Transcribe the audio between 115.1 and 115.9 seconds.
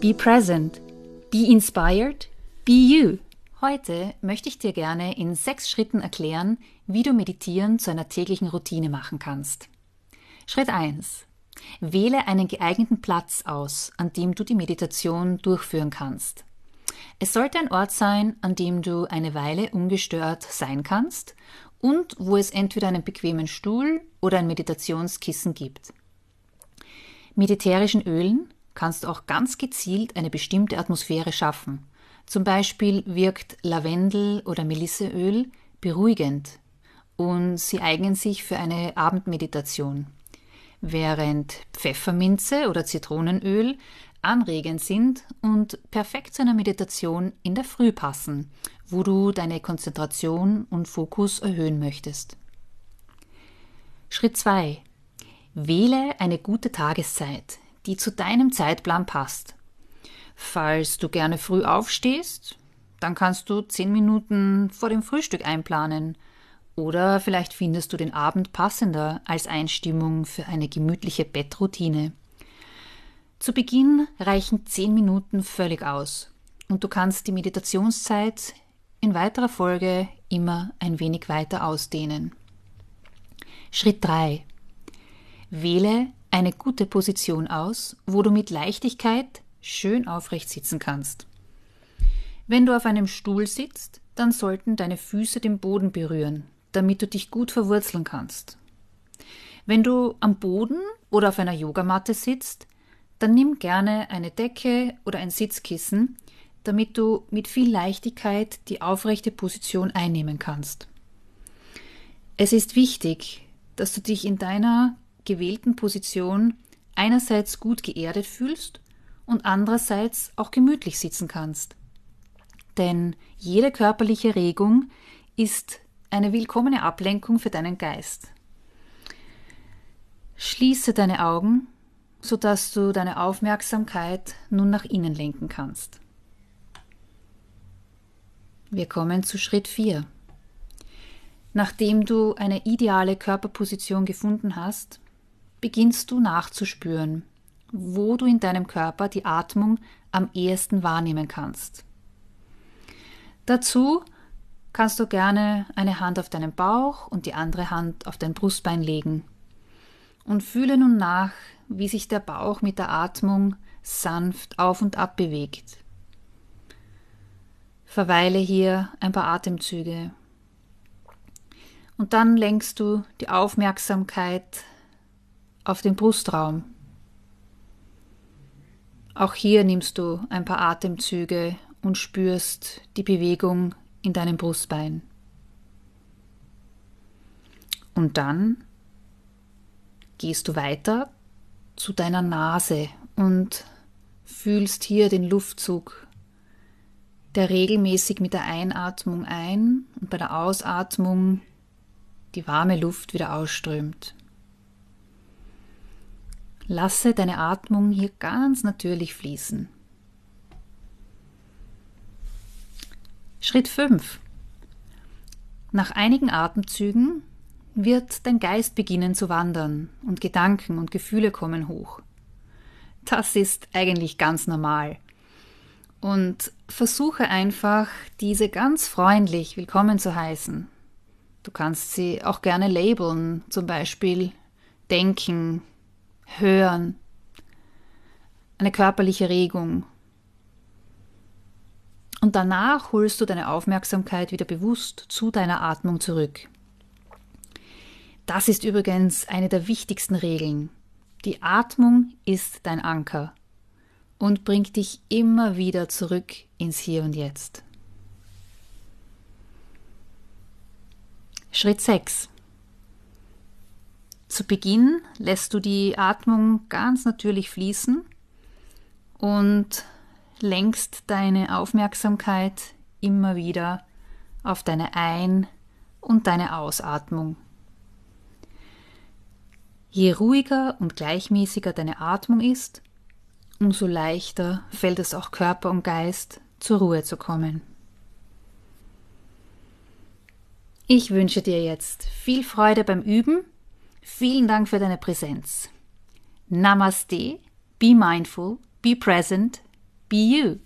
gewählten